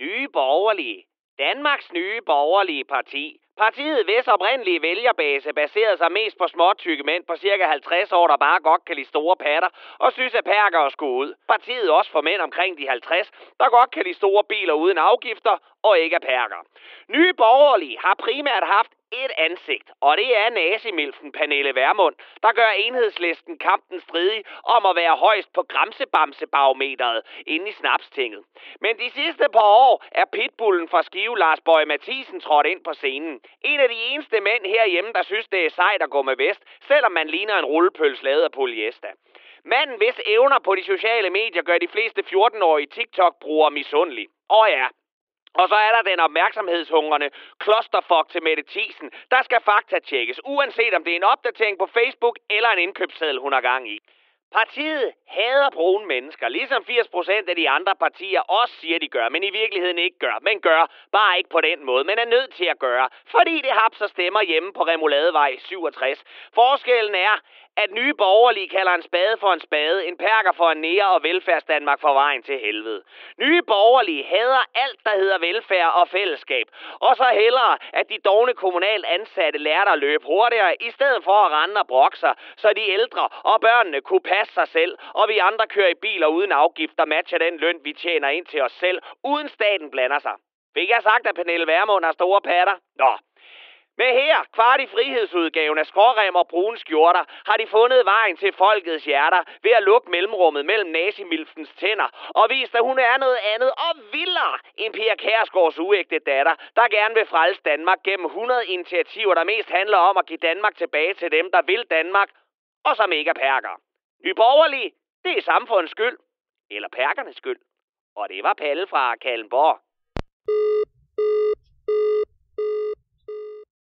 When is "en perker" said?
70.08-70.52